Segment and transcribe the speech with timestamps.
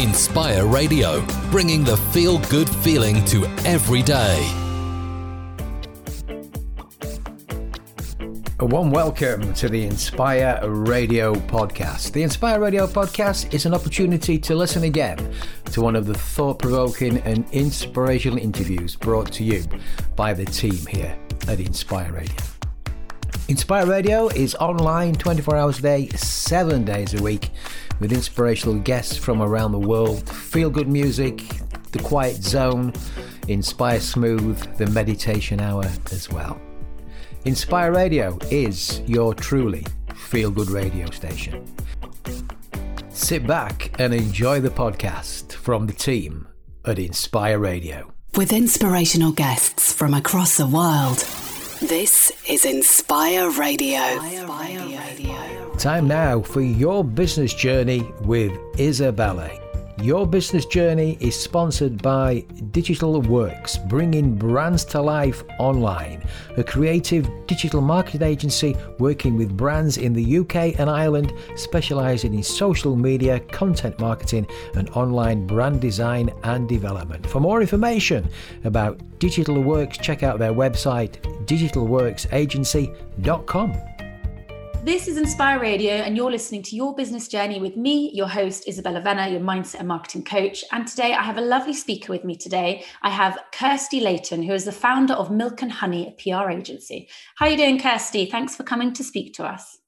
[0.00, 4.42] Inspire Radio, bringing the feel good feeling to every day.
[8.58, 12.10] A warm welcome to the Inspire Radio podcast.
[12.10, 15.32] The Inspire Radio podcast is an opportunity to listen again
[15.66, 19.64] to one of the thought provoking and inspirational interviews brought to you
[20.16, 21.16] by the team here
[21.46, 22.53] at Inspire Radio.
[23.46, 27.50] Inspire Radio is online 24 hours a day, 7 days a week
[28.00, 31.42] with inspirational guests from around the world, feel good music,
[31.92, 32.90] the quiet zone,
[33.48, 36.58] Inspire Smooth, the meditation hour as well.
[37.44, 41.70] Inspire Radio is your truly feel good radio station.
[43.10, 46.48] Sit back and enjoy the podcast from the team
[46.86, 48.10] at Inspire Radio.
[48.36, 51.24] With inspirational guests from across the world,
[51.88, 53.98] this is Inspire Radio.
[53.98, 55.74] Inspire Radio.
[55.76, 59.63] Time now for your business journey with Isabella.
[60.02, 67.30] Your business journey is sponsored by Digital Works, bringing brands to life online, a creative
[67.46, 73.38] digital marketing agency working with brands in the UK and Ireland, specializing in social media,
[73.38, 77.24] content marketing, and online brand design and development.
[77.24, 78.28] For more information
[78.64, 83.93] about Digital Works, check out their website, digitalworksagency.com.
[84.84, 88.68] This is Inspire Radio, and you're listening to Your Business Journey with me, your host,
[88.68, 90.62] Isabella Venour, your mindset and marketing coach.
[90.72, 92.84] And today I have a lovely speaker with me today.
[93.00, 97.08] I have Kirsty Leighton, who is the founder of Milk and Honey, a PR agency.
[97.36, 98.26] How are you doing, Kirsty?
[98.26, 99.78] Thanks for coming to speak to us.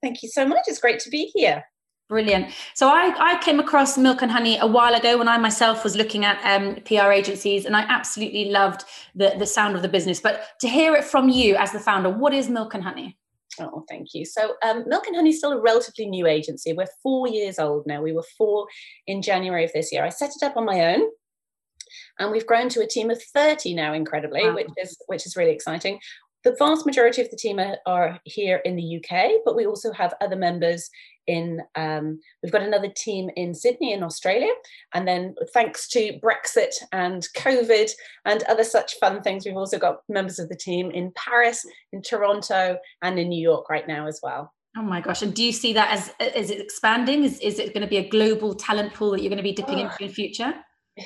[0.00, 0.60] Thank you so much.
[0.68, 1.64] It's great to be here.
[2.08, 2.52] Brilliant.
[2.74, 5.96] So I, I came across Milk and Honey a while ago when I myself was
[5.96, 10.20] looking at um, PR agencies, and I absolutely loved the, the sound of the business.
[10.20, 13.18] But to hear it from you as the founder, what is Milk and Honey?
[13.60, 14.24] Oh, thank you.
[14.24, 16.72] So, um, Milk and Honey is still a relatively new agency.
[16.72, 18.02] We're four years old now.
[18.02, 18.66] We were four
[19.06, 20.04] in January of this year.
[20.04, 21.02] I set it up on my own,
[22.18, 24.54] and we've grown to a team of 30 now, incredibly, wow.
[24.54, 25.98] which is which is really exciting.
[26.44, 29.92] The vast majority of the team are, are here in the UK, but we also
[29.92, 30.88] have other members
[31.26, 34.52] in um, we've got another team in Sydney in Australia
[34.94, 37.90] and then thanks to Brexit and COVID
[38.24, 42.02] and other such fun things we've also got members of the team in Paris in
[42.02, 45.22] Toronto and in New York right now as well Oh my gosh!
[45.22, 47.24] And do you see that as is it expanding?
[47.24, 49.52] Is is it going to be a global talent pool that you're going to be
[49.52, 50.52] dipping oh, into in future?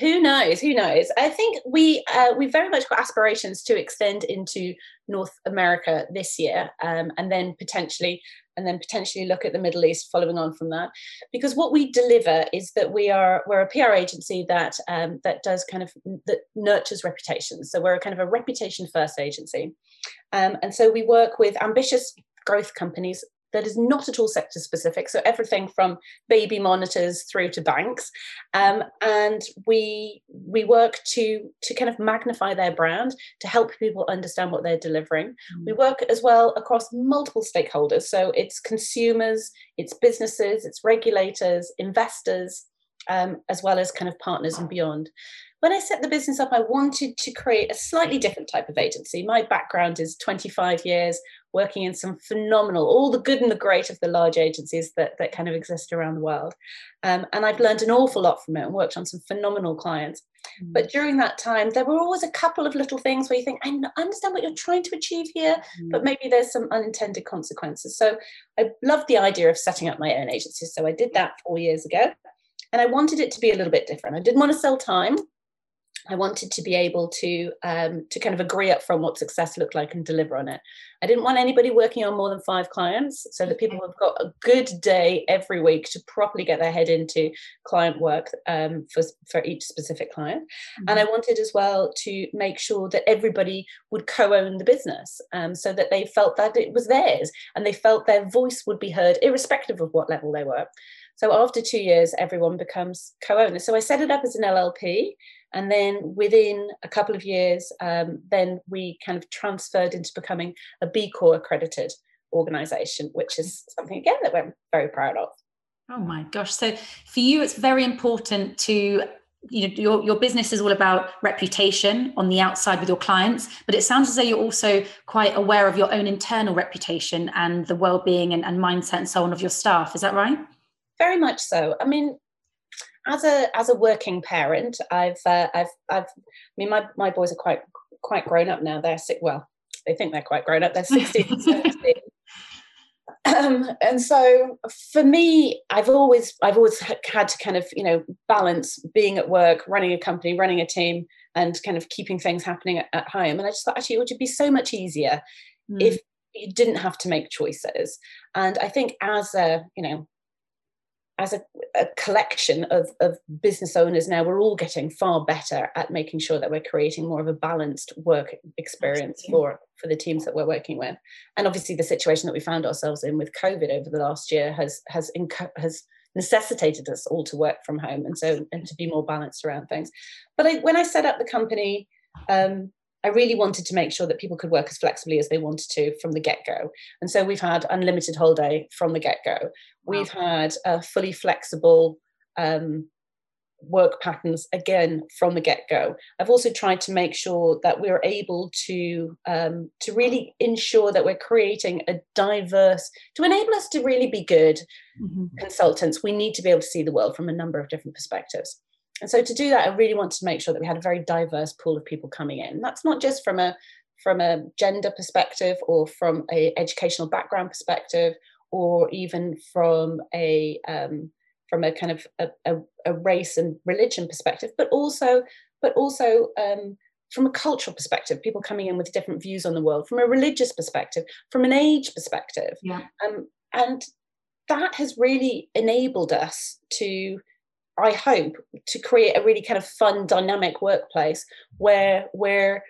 [0.00, 0.60] Who knows?
[0.60, 1.06] Who knows?
[1.16, 4.74] I think we uh, we very much got aspirations to extend into
[5.06, 8.20] North America this year, um, and then potentially
[8.56, 10.90] and then potentially look at the Middle East following on from that.
[11.32, 15.42] Because what we deliver is that we are we're a PR agency that um, that
[15.42, 15.92] does kind of
[16.26, 17.70] that nurtures reputations.
[17.70, 19.72] So we're a kind of a reputation first agency,
[20.32, 22.14] um, and so we work with ambitious
[22.46, 25.08] growth companies that is not at all sector specific.
[25.08, 28.10] So everything from baby monitors through to banks,
[28.54, 34.06] um, and we we work to to kind of magnify their brand to help people
[34.08, 35.28] understand what they're delivering.
[35.28, 35.64] Mm-hmm.
[35.66, 38.02] We work as well across multiple stakeholders.
[38.02, 42.66] So it's consumers, it's businesses, it's regulators, investors,
[43.08, 45.10] um, as well as kind of partners and beyond
[45.60, 48.78] when I set the business up, I wanted to create a slightly different type of
[48.78, 49.22] agency.
[49.22, 51.20] My background is 25 years
[51.52, 55.12] working in some phenomenal, all the good and the great of the large agencies that,
[55.18, 56.54] that kind of exist around the world.
[57.02, 60.22] Um, and I've learned an awful lot from it and worked on some phenomenal clients.
[60.62, 60.72] Mm.
[60.72, 63.60] But during that time, there were always a couple of little things where you think,
[63.64, 65.90] I understand what you're trying to achieve here, mm.
[65.90, 67.96] but maybe there's some unintended consequences.
[67.96, 68.16] So
[68.58, 70.66] I loved the idea of setting up my own agency.
[70.66, 72.12] So I did that four years ago.
[72.72, 74.16] And I wanted it to be a little bit different.
[74.16, 75.16] I didn't want to sell time.
[76.08, 79.58] I wanted to be able to um, to kind of agree up from what success
[79.58, 80.60] looked like and deliver on it.
[81.02, 84.20] I didn't want anybody working on more than five clients, so that people have got
[84.20, 87.30] a good day every week to properly get their head into
[87.64, 90.42] client work um, for for each specific client.
[90.42, 90.84] Mm-hmm.
[90.88, 95.54] And I wanted as well to make sure that everybody would co-own the business, um,
[95.54, 98.90] so that they felt that it was theirs and they felt their voice would be
[98.90, 100.66] heard, irrespective of what level they were.
[101.20, 103.58] So after two years, everyone becomes co-owner.
[103.58, 105.10] So I set it up as an LLP
[105.52, 110.54] and then within a couple of years, um, then we kind of transferred into becoming
[110.80, 111.92] a B Corp accredited
[112.32, 115.28] organization, which is something again that we're very proud of.
[115.90, 116.54] Oh my gosh.
[116.54, 116.74] So
[117.04, 119.02] for you, it's very important to
[119.50, 123.48] you know your, your business is all about reputation on the outside with your clients
[123.64, 127.66] but it sounds as though you're also quite aware of your own internal reputation and
[127.66, 130.38] the well-being and, and mindset and so on of your staff is that right
[131.00, 132.16] very much so i mean
[133.06, 137.32] as a as a working parent, I've uh, I've I've I mean my my boys
[137.32, 137.60] are quite
[138.02, 138.80] quite grown up now.
[138.80, 139.18] They're sick.
[139.20, 139.48] Well,
[139.86, 140.74] they think they're quite grown up.
[140.74, 141.94] They're 16, 17.
[143.24, 144.58] um, and so
[144.92, 149.28] for me i've always i've always had to kind of you know balance being at
[149.28, 151.04] work running a company running a team
[151.34, 153.98] and kind of keeping things happening at, at home and i just thought actually it
[153.98, 155.20] would be so much easier
[155.70, 155.82] mm.
[155.82, 155.98] if
[156.34, 157.98] you didn't have to make choices
[158.34, 160.06] and i think as a you know
[161.20, 161.42] as a,
[161.78, 166.40] a, collection of, of business owners now, we're all getting far better at making sure
[166.40, 170.46] that we're creating more of a balanced work experience for, for the teams that we're
[170.46, 170.96] working with.
[171.36, 174.52] And obviously, the situation that we found ourselves in with COVID over the last year
[174.54, 175.82] has has inco- has
[176.14, 179.66] necessitated us all to work from home and so and to be more balanced around
[179.66, 179.90] things.
[180.38, 181.86] But I, when I set up the company,
[182.30, 182.72] um,
[183.04, 185.68] I really wanted to make sure that people could work as flexibly as they wanted
[185.70, 186.70] to from the get go.
[187.00, 189.50] And so we've had unlimited holiday from the get go.
[189.86, 191.98] We've had a fully flexible
[192.36, 192.88] um,
[193.62, 195.94] work patterns again from the get go.
[196.18, 201.04] I've also tried to make sure that we're able to um, to really ensure that
[201.04, 204.60] we're creating a diverse to enable us to really be good
[205.00, 205.26] mm-hmm.
[205.38, 206.02] consultants.
[206.02, 208.60] We need to be able to see the world from a number of different perspectives.
[209.00, 210.82] And so to do that, I really wanted to make sure that we had a
[210.82, 212.60] very diverse pool of people coming in.
[212.60, 213.56] That's not just from a
[214.02, 218.14] from a gender perspective or from a educational background perspective
[218.50, 221.10] or even from a um,
[221.48, 222.56] from a kind of a, a,
[222.86, 225.22] a, race and religion perspective, but also
[225.60, 226.76] but also um,
[227.12, 230.06] from a cultural perspective, people coming in with different views on the world, from a
[230.06, 232.82] religious perspective, from an age perspective, yeah.
[233.04, 233.82] um, and
[234.48, 237.18] that has really enabled us to
[237.84, 238.36] I hope
[238.66, 241.24] to create a really kind of fun, dynamic workplace
[241.58, 242.64] where where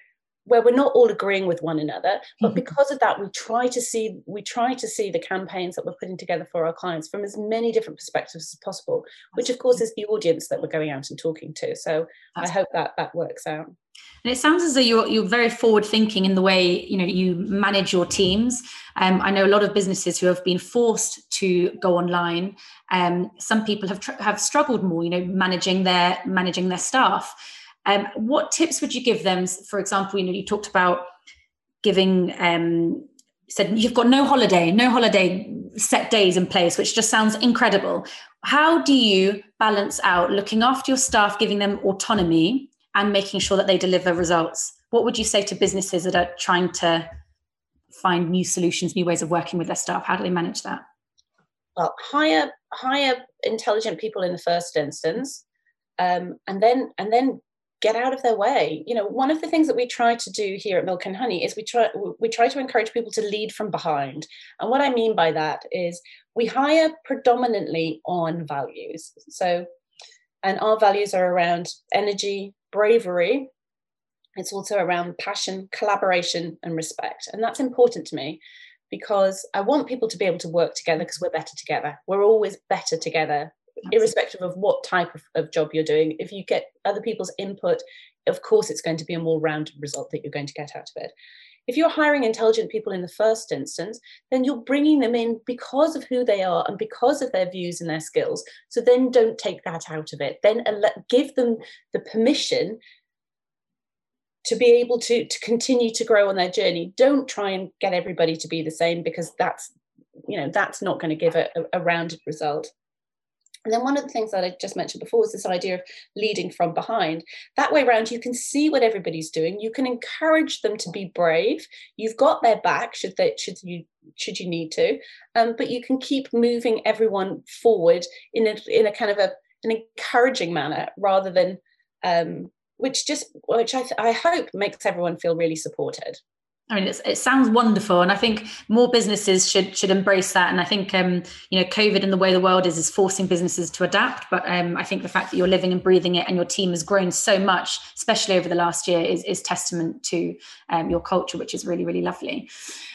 [0.45, 2.55] where we're not all agreeing with one another but mm-hmm.
[2.55, 5.95] because of that we try to see we try to see the campaigns that we're
[6.01, 9.05] putting together for our clients from as many different perspectives as possible
[9.35, 11.77] which of course is the audience that we're going out and talking to.
[11.77, 13.67] So That's i hope that that works out
[14.25, 17.05] and it sounds as though you're you're very forward thinking in the way you know
[17.05, 18.63] you manage your teams.
[18.97, 22.57] Um, I know a lot of businesses who have been forced to go online.
[22.91, 27.35] Um, some people have tr- have struggled more, you know, managing their managing their staff.
[27.87, 29.47] Um, what tips would you give them?
[29.47, 31.07] For example, you know, you talked about
[31.83, 33.09] giving um,
[33.49, 38.07] said you've got no holiday, no holiday set days in place, which just sounds incredible.
[38.43, 43.57] How do you balance out looking after your staff, giving them autonomy, and making sure
[43.57, 44.73] that they deliver results?
[44.91, 47.09] What would you say to businesses that are trying to
[48.03, 50.05] find new solutions, new ways of working with their staff?
[50.05, 50.81] How do they manage that?
[51.77, 55.45] Well, hire hire intelligent people in the first instance,
[55.99, 57.41] um, and then and then
[57.81, 60.31] get out of their way you know one of the things that we try to
[60.31, 61.89] do here at milk and honey is we try
[62.19, 64.27] we try to encourage people to lead from behind
[64.61, 66.01] and what i mean by that is
[66.35, 69.65] we hire predominantly on values so
[70.43, 73.51] and our values are around energy bravery
[74.37, 77.29] it's also around passion collaboration and respect.
[77.33, 78.41] And that's important to me
[78.91, 81.99] because i want people to be able to work together because we're better together.
[82.07, 83.53] We're always better together
[83.93, 86.15] irrespective of what type of, of job you're doing.
[86.19, 87.83] If you get other people's input
[88.27, 90.73] of course it's going to be a more rounded result that you're going to get
[90.77, 91.13] out of it
[91.67, 95.95] if you're hiring intelligent people in the first instance then you're bringing them in because
[95.97, 98.45] of who they are and because of their views and their skills.
[98.69, 100.39] So then don't take that out of it.
[100.43, 100.65] Then
[101.09, 101.59] give them
[101.93, 102.79] the permission
[104.45, 106.93] to be able to to continue to grow on their journey.
[106.97, 109.73] Don't try and get everybody to be the same because that's
[110.29, 112.69] you know that's not going to give a, a rounded result
[113.65, 115.81] and then one of the things that I just mentioned before was this idea of
[116.17, 117.25] leading from behind.
[117.57, 119.61] That way around, you can see what everybody's doing.
[119.61, 121.67] You can encourage them to be brave.
[121.97, 123.85] You've got their back should they should you
[124.17, 124.99] should you need to,
[125.35, 129.33] um, but you can keep moving everyone forward in a in a kind of a
[129.63, 131.59] an encouraging manner rather than
[132.03, 136.17] um, which just which I, I hope makes everyone feel really supported.
[136.71, 140.51] I mean, it sounds wonderful, and I think more businesses should should embrace that.
[140.51, 143.27] And I think, um, you know, COVID and the way the world is is forcing
[143.27, 144.31] businesses to adapt.
[144.31, 146.71] But um, I think the fact that you're living and breathing it, and your team
[146.71, 150.37] has grown so much, especially over the last year, is is testament to
[150.69, 152.49] um, your culture, which is really really lovely.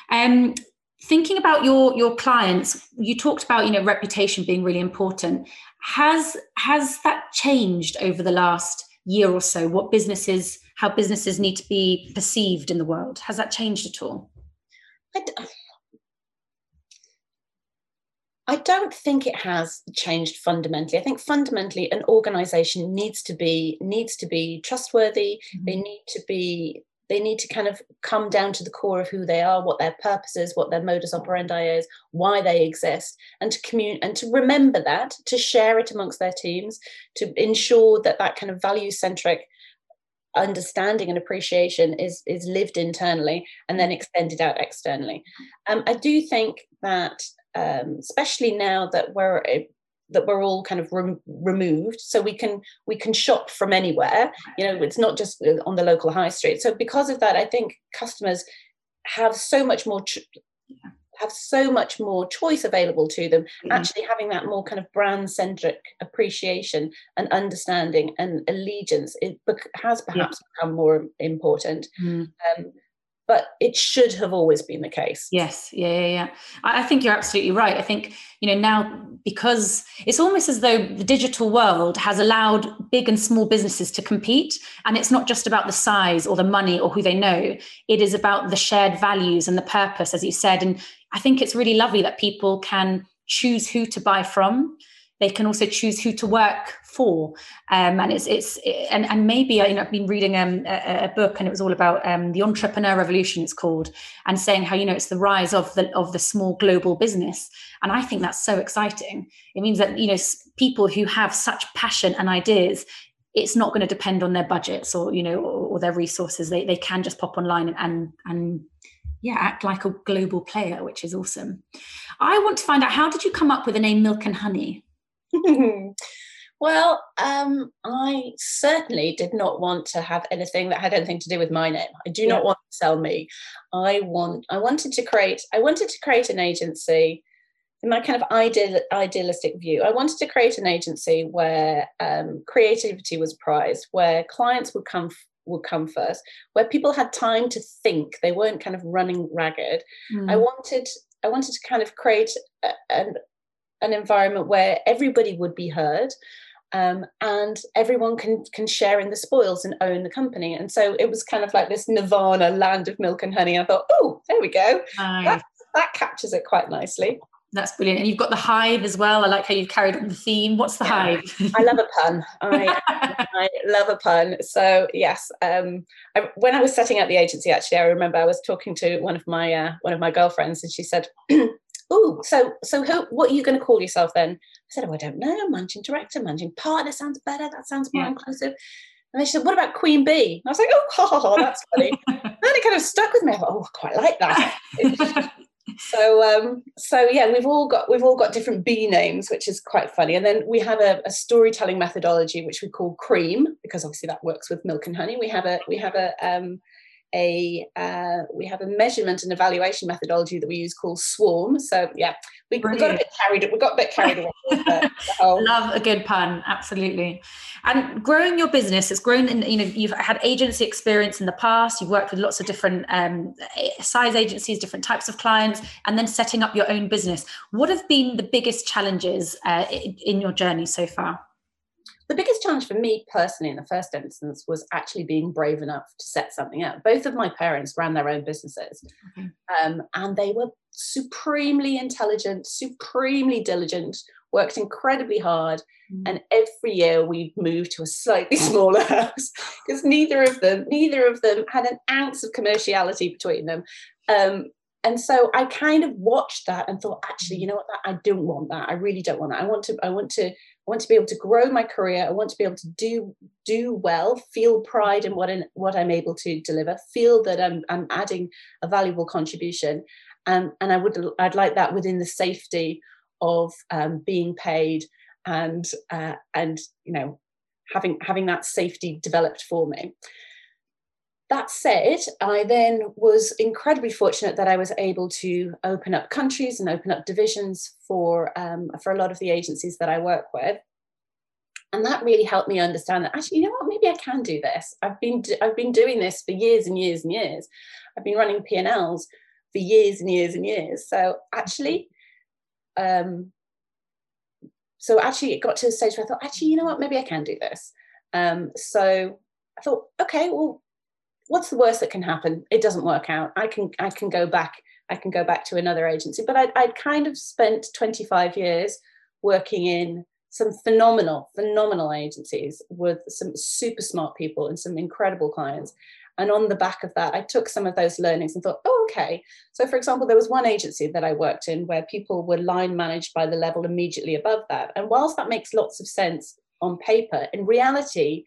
[0.10, 0.56] Um,
[1.04, 5.50] thinking about your your clients, you talked about you know reputation being really important.
[5.82, 9.68] Has has that changed over the last year or so?
[9.68, 13.20] What businesses how businesses need to be perceived in the world?
[13.20, 14.30] Has that changed at all?
[15.16, 15.34] I d-
[18.48, 21.00] I don't think it has changed fundamentally.
[21.00, 25.40] I think fundamentally an organization needs to be needs to be trustworthy.
[25.56, 25.66] Mm-hmm.
[25.66, 29.10] They need to be they need to kind of come down to the core of
[29.10, 33.16] who they are, what their purpose is, what their modus operandi is, why they exist,
[33.42, 36.80] and to communicate and to remember that, to share it amongst their teams,
[37.16, 39.42] to ensure that that kind of value centric
[40.36, 45.24] understanding and appreciation is is lived internally and then extended out externally.
[45.68, 47.22] Um, I do think that
[47.56, 49.42] um, especially now that we're
[50.10, 54.32] that we're all kind of rem- removed so we can we can shop from anywhere
[54.58, 57.36] you know it's not just uh, on the local high street so because of that
[57.36, 58.44] i think customers
[59.06, 60.04] have so much more
[61.18, 63.72] have so much more choice available to them mm-hmm.
[63.72, 69.40] actually having that more kind of brand centric appreciation and understanding and allegiance it
[69.76, 70.48] has perhaps yeah.
[70.56, 72.24] become more important mm-hmm.
[72.58, 72.72] um,
[73.28, 75.28] but it should have always been the case.
[75.32, 76.30] Yes, yeah, yeah, yeah.
[76.64, 77.78] I, think you're absolutely right.
[77.78, 82.68] I think you know now because it's almost as though the digital world has allowed
[82.92, 86.44] big and small businesses to compete, and it's not just about the size or the
[86.44, 87.58] money or who they know.
[87.88, 90.62] It is about the shared values and the purpose, as you said.
[90.62, 90.80] And
[91.16, 94.78] I think it's really lovely that people can choose who to buy from.
[95.22, 97.34] They can also choose who to work for.
[97.72, 98.58] Um, and it's it's
[98.92, 101.62] and and maybe you know I've been reading um, a, a, book and it was
[101.62, 103.92] all about um, the entrepreneur revolution it's called
[104.26, 107.50] and saying how you know it's the rise of the of the small global business.
[107.82, 109.28] And I think that's so exciting.
[109.56, 110.18] It means that you know
[110.58, 112.86] people who have such passion and ideas
[113.36, 116.50] it's not going to depend on their budgets or you know or, their resources.
[116.50, 118.62] They they can just pop online and and, and
[119.26, 121.64] yeah, act like a global player, which is awesome.
[122.20, 124.36] I want to find out how did you come up with the name Milk and
[124.36, 124.86] Honey?
[126.60, 131.40] well, um, I certainly did not want to have anything that had anything to do
[131.40, 131.88] with my name.
[132.06, 132.28] I do yeah.
[132.28, 133.28] not want to sell me.
[133.74, 134.46] I want.
[134.52, 135.42] I wanted to create.
[135.52, 137.24] I wanted to create an agency.
[137.82, 142.44] In my kind of ideal, idealistic view, I wanted to create an agency where um,
[142.46, 145.10] creativity was prized, where clients would come
[145.46, 146.22] would come first,
[146.54, 148.18] where people had time to think.
[148.22, 149.84] They weren't kind of running ragged.
[150.14, 150.32] Mm.
[150.32, 150.88] I wanted
[151.24, 152.32] I wanted to kind of create
[152.64, 153.16] a, an
[153.82, 156.10] an environment where everybody would be heard
[156.76, 160.54] um, and everyone can can share in the spoils and own the company.
[160.54, 163.58] And so it was kind of like this nirvana land of milk and honey.
[163.58, 164.82] I thought, oh, there we go.
[164.98, 165.26] Nice.
[165.26, 165.44] That,
[165.76, 167.20] that captures it quite nicely.
[167.56, 168.00] That's brilliant.
[168.00, 169.24] And you've got the hive as well.
[169.24, 170.58] I like how you've carried on the theme.
[170.58, 171.54] What's the yeah, hive?
[171.56, 172.26] I love a pun.
[172.42, 172.82] I,
[173.34, 174.36] I love a pun.
[174.42, 175.86] So yes, um,
[176.16, 179.00] I, when I was setting up the agency, actually, I remember I was talking to
[179.00, 181.08] one of my uh, one of my girlfriends, and she said,
[181.90, 184.32] oh, so so who, what are you going to call yourself then?
[184.32, 187.50] I said, oh, I don't know, managing director, managing partner sounds better.
[187.50, 188.10] That sounds more yeah.
[188.10, 188.54] inclusive.
[189.14, 190.42] And they said, what about Queen Bee?
[190.44, 191.92] And I was like, oh, ha, ha, ha, that's funny.
[192.08, 193.32] and it kind of stuck with me.
[193.32, 195.32] I thought, oh, I quite like that.
[195.78, 199.60] so um, so yeah, we've all got we've all got different bee names, which is
[199.60, 200.16] quite funny.
[200.16, 204.24] And then we have a, a storytelling methodology which we call cream, because obviously that
[204.24, 205.18] works with milk and honey.
[205.20, 206.62] We have a we have a um,
[207.16, 211.58] a uh, we have a measurement and evaluation methodology that we use called Swarm.
[211.60, 212.14] So yeah,
[212.52, 213.50] we, we got a bit carried.
[213.52, 214.32] We got a bit carried away.
[215.22, 217.22] Love a good pun, absolutely.
[217.64, 219.28] And growing your business, it's grown.
[219.28, 221.82] In, you know, you've had agency experience in the past.
[221.82, 223.34] You've worked with lots of different um,
[223.80, 227.26] size agencies, different types of clients, and then setting up your own business.
[227.52, 231.20] What have been the biggest challenges uh, in your journey so far?
[232.08, 235.86] The biggest challenge for me personally in the first instance was actually being brave enough
[236.00, 236.84] to set something up.
[236.84, 238.84] Both of my parents ran their own businesses
[239.18, 239.28] mm-hmm.
[239.66, 243.98] um, and they were supremely intelligent, supremely diligent,
[244.32, 245.62] worked incredibly hard.
[245.92, 246.04] Mm-hmm.
[246.06, 249.32] And every year we moved to a slightly smaller house
[249.66, 253.64] because neither of them, neither of them had an ounce of commerciality between them.
[254.10, 254.52] Um,
[254.86, 257.66] and so I kind of watched that and thought, actually, you know what?
[257.86, 258.70] I don't want that.
[258.70, 259.42] I really don't want that.
[259.42, 259.78] I want to.
[259.82, 260.28] I want to.
[260.28, 260.34] I
[260.68, 262.06] want to be able to grow my career.
[262.06, 263.16] I want to be able to do
[263.46, 267.64] do well, feel pride in what in, what I'm able to deliver, feel that I'm
[267.68, 268.30] I'm adding
[268.62, 269.84] a valuable contribution,
[270.28, 272.80] um, and I would I'd like that within the safety
[273.22, 274.86] of um, being paid
[275.26, 277.20] and uh, and you know
[277.74, 279.94] having having that safety developed for me.
[281.30, 286.60] That said, I then was incredibly fortunate that I was able to open up countries
[286.60, 290.26] and open up divisions for um, for a lot of the agencies that I work
[290.34, 290.58] with,
[291.74, 294.40] and that really helped me understand that actually, you know what, maybe I can do
[294.42, 294.76] this.
[294.84, 297.48] I've been I've been doing this for years and years and years.
[297.98, 299.08] I've been running P and Ls
[299.52, 300.88] for years and years and years.
[300.88, 301.88] So actually,
[302.78, 303.32] um,
[304.78, 306.98] so actually, it got to a stage where I thought, actually, you know what, maybe
[306.98, 307.74] I can do this.
[308.14, 309.18] Um, so
[309.58, 310.62] I thought, okay, well,
[311.28, 312.46] what's the worst that can happen?
[312.52, 313.32] It doesn't work out.
[313.36, 314.62] I can I can go back.
[314.90, 316.24] I can go back to another agency.
[316.26, 318.78] But I'd, I'd kind of spent 25 years
[319.24, 325.74] working in some phenomenal, phenomenal agencies with some super smart people and some incredible clients.
[326.18, 328.88] And on the back of that, I took some of those learnings and thought, oh,
[328.90, 329.24] okay.
[329.54, 332.76] So, for example, there was one agency that I worked in where people were line
[332.76, 334.72] managed by the level immediately above that.
[334.76, 338.26] And whilst that makes lots of sense on paper, in reality,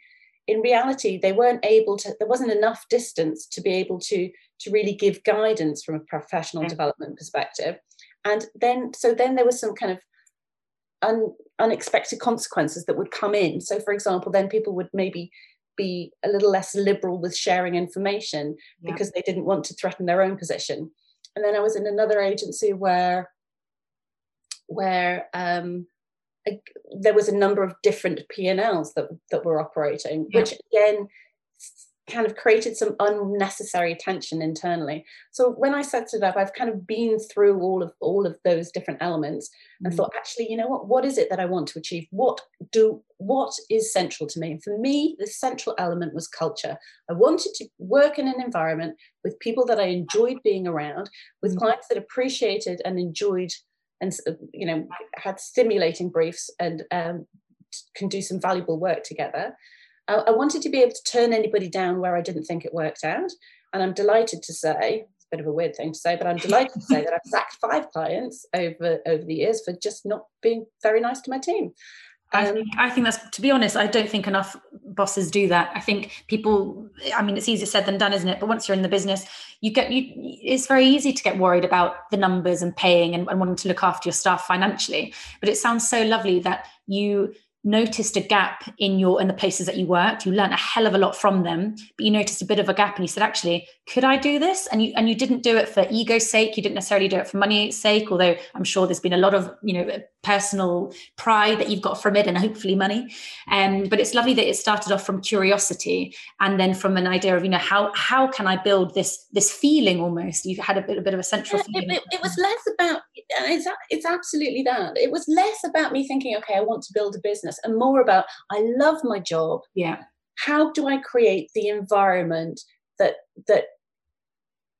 [0.48, 4.70] in reality, they weren't able to, there wasn't enough distance to be able to, to
[4.70, 7.78] really give guidance from a professional development perspective.
[8.24, 9.98] and then so then there was some kind of
[11.02, 15.30] un, unexpected consequences that would come in so for example then people would maybe
[15.76, 18.90] be a little less liberal with sharing information yeah.
[18.90, 20.90] because they didn't want to threaten their own position
[21.36, 23.30] and then i was in another agency where
[24.66, 25.86] where um,
[27.00, 30.40] there was a number of different P&Ls that, that were operating, yeah.
[30.40, 31.08] which again
[32.08, 35.04] kind of created some unnecessary tension internally.
[35.30, 38.36] So when I set it up, I've kind of been through all of all of
[38.44, 39.50] those different elements
[39.80, 39.96] and mm-hmm.
[39.96, 40.88] thought, actually, you know what?
[40.88, 42.06] What is it that I want to achieve?
[42.10, 42.40] What
[42.72, 44.52] do what is central to me?
[44.52, 46.78] And for me, the central element was culture.
[47.10, 51.10] I wanted to work in an environment with people that I enjoyed being around,
[51.42, 51.60] with mm-hmm.
[51.60, 53.50] clients that appreciated and enjoyed
[54.00, 54.12] and
[54.52, 54.86] you know
[55.16, 57.26] had stimulating briefs and um,
[57.94, 59.56] can do some valuable work together.
[60.06, 62.74] I, I wanted to be able to turn anybody down where I didn't think it
[62.74, 63.30] worked out,
[63.72, 66.26] and I'm delighted to say it's a bit of a weird thing to say, but
[66.26, 70.06] I'm delighted to say that I've sacked five clients over over the years for just
[70.06, 71.72] not being very nice to my team.
[72.32, 74.54] I um, think, I think that's to be honest i don't think enough
[74.98, 75.70] bosses do that.
[75.74, 78.40] I think people i mean it's easier said than done isn't it?
[78.40, 79.24] But once you're in the business
[79.60, 83.28] you get you it's very easy to get worried about the numbers and paying and,
[83.28, 85.14] and wanting to look after your staff financially.
[85.40, 89.66] But it sounds so lovely that you noticed a gap in your in the places
[89.66, 90.26] that you worked.
[90.26, 92.68] You learned a hell of a lot from them but you noticed a bit of
[92.68, 94.66] a gap and you said actually could i do this?
[94.68, 96.56] And you and you didn't do it for ego's sake.
[96.56, 99.34] You didn't necessarily do it for money's sake although i'm sure there's been a lot
[99.34, 103.08] of you know personal pride that you've got from it and hopefully money.
[103.50, 107.36] Um, but it's lovely that it started off from curiosity and then from an idea
[107.36, 110.44] of you know how how can i build this this feeling almost?
[110.44, 112.74] You've had a bit, a bit of a central yeah, it, it, it, was less
[112.74, 114.96] about it's, it's absolutely that.
[114.96, 118.00] It was less about me thinking okay i want to build a business and more
[118.00, 119.60] about i love my job.
[119.74, 120.02] Yeah.
[120.36, 122.60] How do i create the environment
[122.98, 123.16] that
[123.46, 123.64] that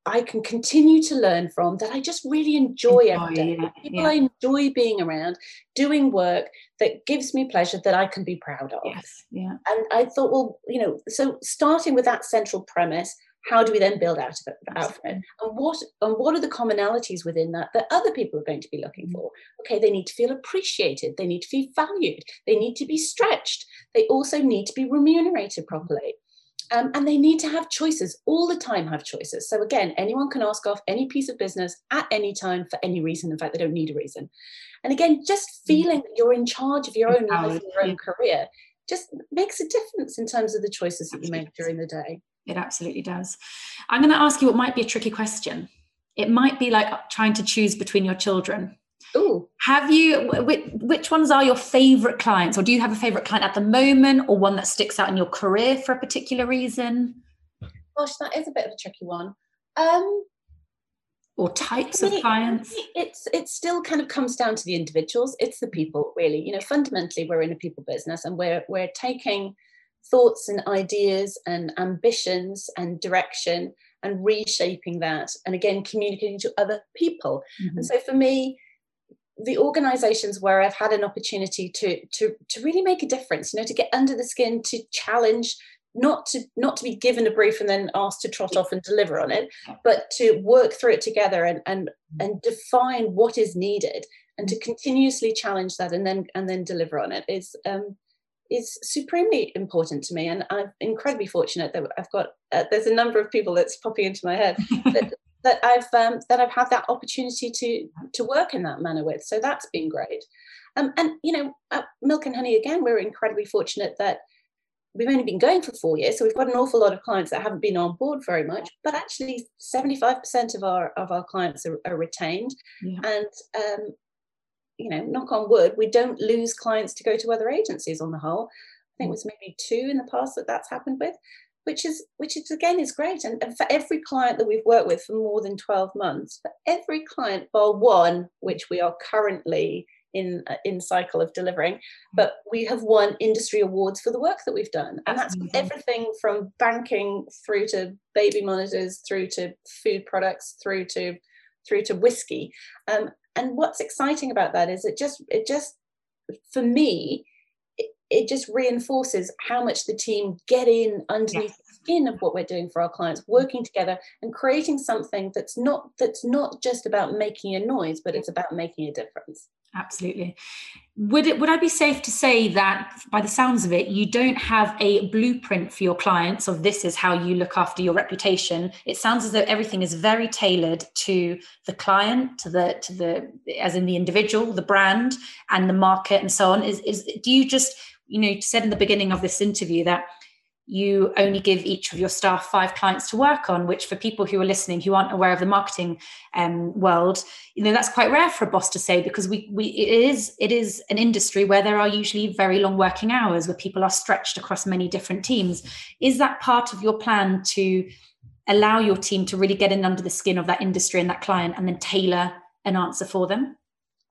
[0.09, 3.57] I can continue to learn from, that I just really enjoy, enjoy every day.
[3.61, 4.09] Yeah, People yeah.
[4.09, 5.39] I enjoy being around,
[5.75, 6.47] doing work
[6.81, 8.81] that gives me pleasure that I can be proud of.
[8.85, 9.25] Yes.
[9.31, 9.57] Yeah.
[9.69, 13.15] And I thought, well, you know, so starting with that central premise,
[13.49, 15.23] how do we then build out of it, out from it?
[15.41, 18.69] And what and what are the commonalities within that that other people are going to
[18.71, 19.15] be looking mm-hmm.
[19.15, 19.31] for?
[19.61, 22.99] Okay, they need to feel appreciated, they need to feel valued, they need to be
[22.99, 26.15] stretched, they also need to be remunerated properly.
[26.71, 29.49] Um, and they need to have choices all the time have choices.
[29.49, 33.01] So again anyone can ask off any piece of business at any time for any
[33.01, 33.33] reason.
[33.33, 34.29] In fact they don't need a reason.
[34.85, 35.67] And again just mm.
[35.67, 38.47] feeling that you're in charge of your own life and your own career
[38.89, 42.21] just makes a difference in terms of the choices that you make during the day.
[42.47, 43.37] It absolutely does.
[43.91, 45.69] I'm going to ask you what might be a tricky question.
[46.17, 48.79] It might be like trying to choose between your children
[49.17, 49.49] Ooh.
[49.63, 53.25] Have you, which, which ones are your favorite clients, or do you have a favorite
[53.25, 56.47] client at the moment, or one that sticks out in your career for a particular
[56.47, 57.23] reason?
[57.97, 59.35] Gosh, that is a bit of a tricky one.
[59.77, 60.25] Um,
[61.39, 62.75] or types of clients?
[62.97, 65.37] It's it still kind of comes down to the individuals.
[65.39, 66.41] It's the people, really.
[66.41, 69.55] You know, fundamentally, we're in a people business, and we're we're taking
[70.11, 76.81] thoughts and ideas and ambitions and direction and reshaping that, and again communicating to other
[76.97, 77.43] people.
[77.63, 77.79] Mm-hmm.
[77.79, 78.59] And so, for me,
[79.45, 83.61] the organizations where I've had an opportunity to to to really make a difference, you
[83.61, 85.57] know, to get under the skin, to challenge,
[85.95, 88.83] not to not to be given a brief and then asked to trot off and
[88.83, 89.49] deliver on it,
[89.85, 94.05] but to work through it together and and and define what is needed
[94.39, 97.97] and to continuously challenge that and then and then deliver on it is um,
[98.51, 100.29] is supremely important to me.
[100.29, 104.07] And i'm incredibly fortunate that i've got uh, there's a number of people that's popping
[104.07, 105.13] into my head that,
[105.45, 109.23] that I've um, that I've had that opportunity to to work in that manner with.
[109.23, 110.25] So that's been great.
[110.77, 114.19] Um, and you know, at Milk and Honey again, we're incredibly fortunate that
[114.95, 117.31] we've only been going for four years, so we've got an awful lot of clients
[117.31, 118.69] that haven't been on board very much.
[118.85, 123.01] But actually, seventy five percent of our of our clients are, are retained, yeah.
[123.05, 123.95] and um,
[124.79, 128.13] you know, knock on wood, we don't lose clients to go to other agencies on
[128.13, 128.49] the whole.
[128.49, 131.15] I think it was maybe two in the past that that's happened with
[131.69, 133.25] which is which is again is great.
[133.25, 136.51] And, and, for every client that we've worked with for more than 12 months for
[136.67, 141.79] every client bar one which we are currently in uh, in cycle of delivering
[142.15, 145.01] but we have won industry awards for the work that we've done.
[145.07, 149.53] And that's everything from banking through to baby monitors through to
[149.83, 151.17] food products through to
[151.69, 152.51] through to whiskey.
[152.91, 155.75] Um, and what's exciting about that is it just it just
[156.51, 157.27] for me
[158.11, 161.63] it just reinforces how much the team get in underneath yes.
[161.69, 165.57] the skin of what we're doing for our clients working together and creating something that's
[165.57, 170.35] not that's not just about making a noise but it's about making a difference Absolutely.
[170.97, 174.11] Would it would I be safe to say that by the sounds of it, you
[174.11, 177.95] don't have a blueprint for your clients of this is how you look after your
[177.95, 178.73] reputation?
[178.87, 183.33] It sounds as though everything is very tailored to the client, to the to the
[183.61, 185.15] as in the individual, the brand,
[185.51, 186.65] and the market and so on.
[186.65, 187.75] Is is do you just,
[188.09, 190.07] you know, said in the beginning of this interview that
[190.71, 194.27] you only give each of your staff five clients to work on which for people
[194.27, 195.99] who are listening who aren't aware of the marketing
[196.35, 199.65] um, world you know that's quite rare for a boss to say because we we
[199.65, 203.57] it is it is an industry where there are usually very long working hours where
[203.57, 205.63] people are stretched across many different teams.
[206.01, 207.89] Is that part of your plan to
[208.47, 211.23] allow your team to really get in under the skin of that industry and that
[211.23, 212.33] client and then tailor
[212.67, 213.57] an answer for them?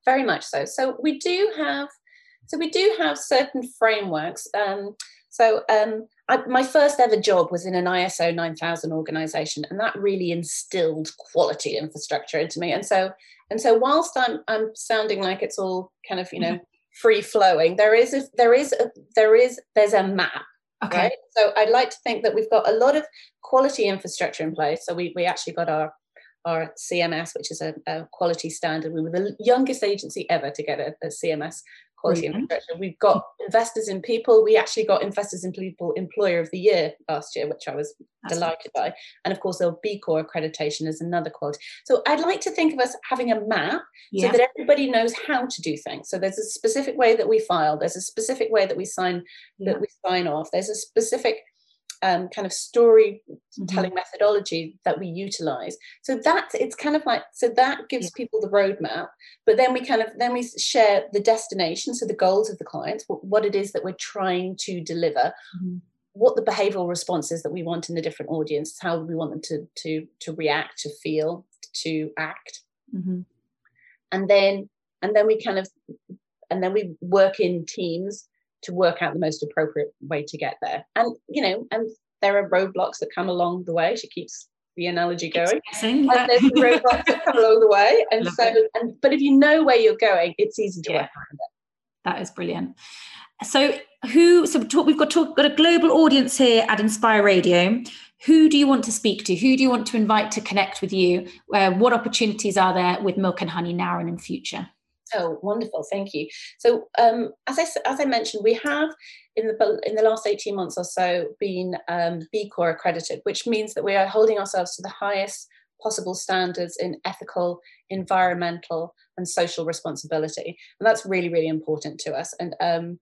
[0.05, 0.65] Very much so.
[0.65, 1.89] So we do have
[2.47, 4.95] so we do have certain frameworks um,
[5.37, 9.95] so um, I, my first ever job was in an ISO 9000 organization, and that
[9.95, 12.71] really instilled quality infrastructure into me.
[12.71, 13.11] And so,
[13.51, 16.99] and so, whilst I'm I'm sounding like it's all kind of you know mm-hmm.
[17.01, 20.43] free flowing, there is a, there is a, there is there's a map.
[20.83, 21.03] Okay.
[21.03, 21.11] Right?
[21.35, 23.05] So I'd like to think that we've got a lot of
[23.41, 24.85] quality infrastructure in place.
[24.85, 25.93] So we we actually got our
[26.45, 28.93] our CMS, which is a, a, quality standard.
[28.93, 31.61] We were the youngest agency ever to get a, a CMS
[31.97, 32.39] quality mm-hmm.
[32.39, 32.79] infrastructure.
[32.79, 34.43] We've got investors in people.
[34.43, 37.93] We actually got investors in people employer of the year last year, which I was
[38.23, 38.93] That's delighted by.
[39.25, 41.59] And of course, there'll B Corp accreditation is another quality.
[41.85, 43.81] So I'd like to think of us having a map
[44.11, 44.31] yeah.
[44.31, 46.09] so that everybody knows how to do things.
[46.09, 47.77] So there's a specific way that we file.
[47.77, 49.23] There's a specific way that we sign
[49.57, 49.73] yeah.
[49.73, 50.49] that we sign off.
[50.51, 51.37] There's a specific
[52.01, 53.21] um, kind of storytelling
[53.59, 53.93] mm-hmm.
[53.93, 55.77] methodology that we utilize.
[56.03, 58.11] So that it's kind of like so that gives yeah.
[58.15, 59.07] people the roadmap,
[59.45, 62.65] but then we kind of then we share the destination, so the goals of the
[62.65, 65.33] clients, what, what it is that we're trying to deliver.
[65.57, 65.77] Mm-hmm.
[66.13, 69.41] What the behavioral responses that we want in the different audience, how we want them
[69.43, 71.45] to to to react, to feel,
[71.83, 72.61] to act,
[72.95, 73.19] mm-hmm.
[74.11, 74.67] and then
[75.03, 75.69] and then we kind of
[76.49, 78.27] and then we work in teams
[78.63, 80.85] to work out the most appropriate way to get there.
[80.95, 81.89] And you know, and
[82.21, 83.95] there are roadblocks that come along the way.
[83.95, 85.59] She keeps the analogy going.
[85.81, 88.05] And there's roadblocks that come along the way.
[88.11, 88.71] And Love so, it.
[88.75, 91.01] and but if you know where you're going, it's easy to yeah.
[91.01, 92.05] work around it.
[92.05, 92.75] That is brilliant.
[93.43, 93.77] So
[94.11, 94.47] who?
[94.47, 97.81] So talk, we've got talk, got a global audience here at Inspire Radio.
[98.25, 99.35] Who do you want to speak to?
[99.35, 101.27] Who do you want to invite to connect with you?
[101.53, 104.69] Uh, what opportunities are there with Milk and Honey now and in future?
[105.15, 105.85] Oh, wonderful!
[105.91, 106.27] Thank you.
[106.59, 108.89] So, um, as I as I mentioned, we have
[109.35, 113.47] in the in the last eighteen months or so been um, B Corp accredited, which
[113.47, 115.47] means that we are holding ourselves to the highest
[115.81, 122.33] possible standards in ethical, environmental, and social responsibility, and that's really really important to us.
[122.39, 122.99] And um,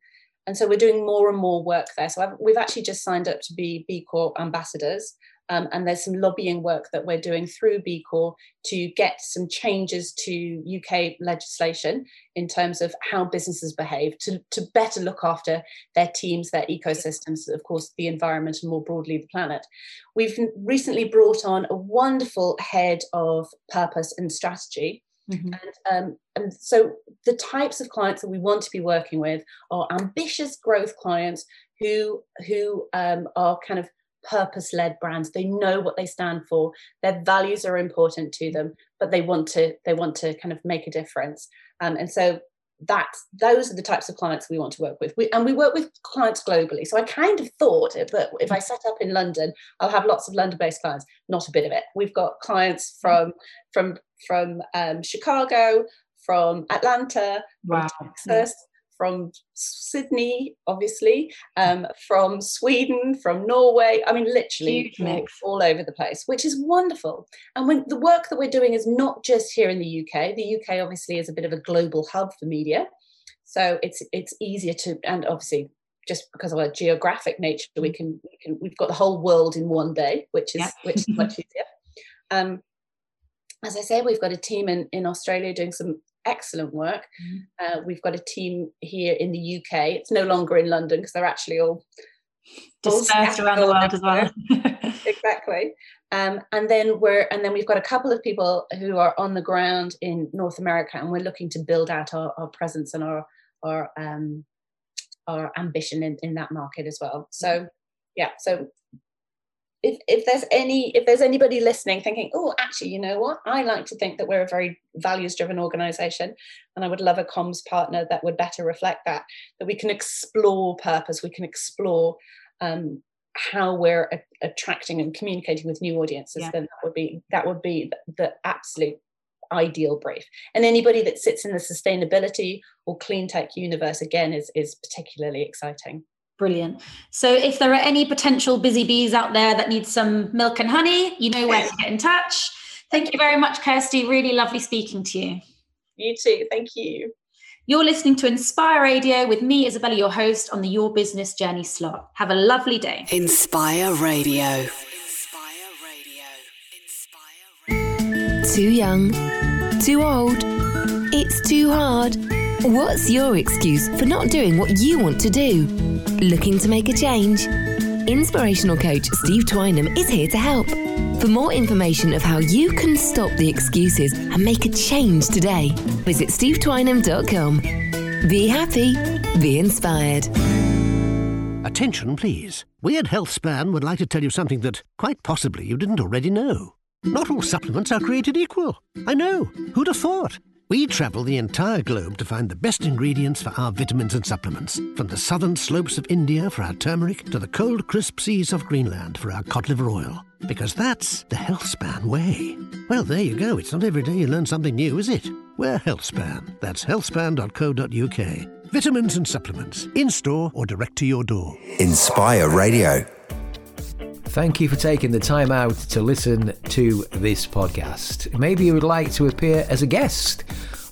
[0.48, 2.10] and so we're doing more and more work there.
[2.10, 5.16] So I've, we've actually just signed up to be B Corp ambassadors,
[5.50, 9.48] um, and there's some lobbying work that we're doing through B Corp to get some
[9.48, 12.06] changes to UK legislation
[12.36, 15.62] in terms of how businesses behave to, to better look after
[15.94, 19.66] their teams, their ecosystems, of course, the environment, and more broadly, the planet.
[20.16, 25.04] We've recently brought on a wonderful head of purpose and strategy.
[25.32, 25.54] Mm-hmm.
[25.54, 26.94] And, um, and so
[27.26, 31.46] the types of clients that we want to be working with are ambitious growth clients
[31.80, 33.90] who who um, are kind of
[34.30, 35.32] purpose led brands.
[35.32, 36.72] They know what they stand for.
[37.04, 40.60] Their values are important to them but they want to they want to kind of
[40.64, 41.48] make a difference.
[41.82, 42.40] Um, and so
[42.88, 43.08] that
[43.40, 45.14] those are the types of clients we want to work with.
[45.16, 46.86] We, and we work with clients globally.
[46.86, 50.28] So i kind of thought that if i set up in london i'll have lots
[50.28, 51.06] of london based clients.
[51.30, 51.84] Not a bit of it.
[51.96, 53.34] We've got clients from
[53.74, 55.86] from from um, chicago
[56.26, 57.88] from atlanta wow.
[57.98, 58.56] from texas
[58.98, 64.02] from Sydney, obviously, um, from Sweden, from Norway.
[64.06, 64.94] I mean, literally
[65.44, 67.28] all, over the place, which is wonderful.
[67.56, 70.36] And when the work that we're doing is not just here in the UK.
[70.36, 72.88] The UK obviously is a bit of a global hub for media,
[73.44, 75.70] so it's it's easier to and obviously
[76.08, 77.96] just because of our geographic nature, we mm.
[77.96, 80.72] can, we can we've got the whole world in one day, which is yeah.
[80.84, 81.66] which is much easier.
[82.32, 82.62] Um,
[83.64, 87.06] as I say, we've got a team in, in Australia doing some excellent work.
[87.24, 87.80] Mm-hmm.
[87.80, 89.90] Uh, we've got a team here in the UK.
[89.90, 91.84] It's no longer in London because they're actually all
[92.84, 94.30] dispersed around the world as well.
[95.06, 95.74] exactly.
[96.12, 99.34] Um, and then we're and then we've got a couple of people who are on
[99.34, 103.04] the ground in North America, and we're looking to build out our, our presence and
[103.04, 103.26] our
[103.64, 104.46] our um,
[105.28, 107.28] our ambition in, in that market as well.
[107.32, 107.68] So
[108.16, 108.68] yeah, so
[109.86, 113.62] if, if there's any if there's anybody listening thinking oh actually you know what i
[113.62, 116.34] like to think that we're a very values driven organization
[116.76, 119.24] and i would love a comms partner that would better reflect that
[119.60, 122.18] that we can explore purpose we can explore
[122.62, 123.02] um,
[123.54, 126.52] how we're a- attracting and communicating with new audiences yeah.
[126.52, 128.98] then that would be that would be the, the absolute
[129.52, 130.26] ideal brief.
[130.56, 135.44] And anybody that sits in the sustainability or clean tech universe, again, is, is particularly
[135.44, 136.04] exciting.
[136.38, 136.82] Brilliant.
[137.12, 140.70] So, if there are any potential busy bees out there that need some milk and
[140.70, 142.52] honey, you know where to get in touch.
[142.92, 144.06] Thank you very much, Kirsty.
[144.06, 145.42] Really lovely speaking to you.
[145.96, 146.46] You too.
[146.52, 147.14] Thank you.
[147.68, 151.64] You're listening to Inspire Radio with me, Isabella, your host on the Your Business Journey
[151.64, 152.12] slot.
[152.14, 153.08] Have a lovely day.
[153.10, 154.46] Inspire Radio.
[154.46, 156.26] Inspire Radio.
[156.84, 158.44] Inspire Radio.
[158.54, 159.12] Too young?
[159.80, 160.38] Too old?
[161.12, 162.35] It's too hard.
[162.66, 165.68] What's your excuse for not doing what you want to do?
[166.20, 167.46] Looking to make a change?
[168.10, 170.68] Inspirational coach Steve Twynham is here to help.
[171.22, 175.74] For more information of how you can stop the excuses and make a change today,
[175.76, 177.60] visit stevetwynham.com.
[178.28, 178.96] Be happy,
[179.40, 180.28] be inspired.
[181.68, 182.66] Attention, please.
[182.82, 186.32] We at Healthspan would like to tell you something that, quite possibly, you didn't already
[186.32, 186.74] know.
[187.04, 188.82] Not all supplements are created equal.
[189.06, 189.44] I know.
[189.76, 190.40] Who'd have thought?
[190.68, 194.82] We travel the entire globe to find the best ingredients for our vitamins and supplements.
[194.96, 198.66] From the southern slopes of India for our turmeric to the cold, crisp seas of
[198.66, 200.26] Greenland for our cod liver oil.
[200.48, 202.58] Because that's the HealthSpan way.
[202.90, 203.60] Well, there you go.
[203.60, 205.30] It's not every day you learn something new, is it?
[205.58, 206.60] We're HealthSpan.
[206.62, 208.72] That's healthspan.co.uk.
[208.72, 211.56] Vitamins and supplements, in store or direct to your door.
[211.80, 213.06] Inspire Radio.
[214.30, 218.38] Thank you for taking the time out to listen to this podcast.
[218.38, 220.44] Maybe you would like to appear as a guest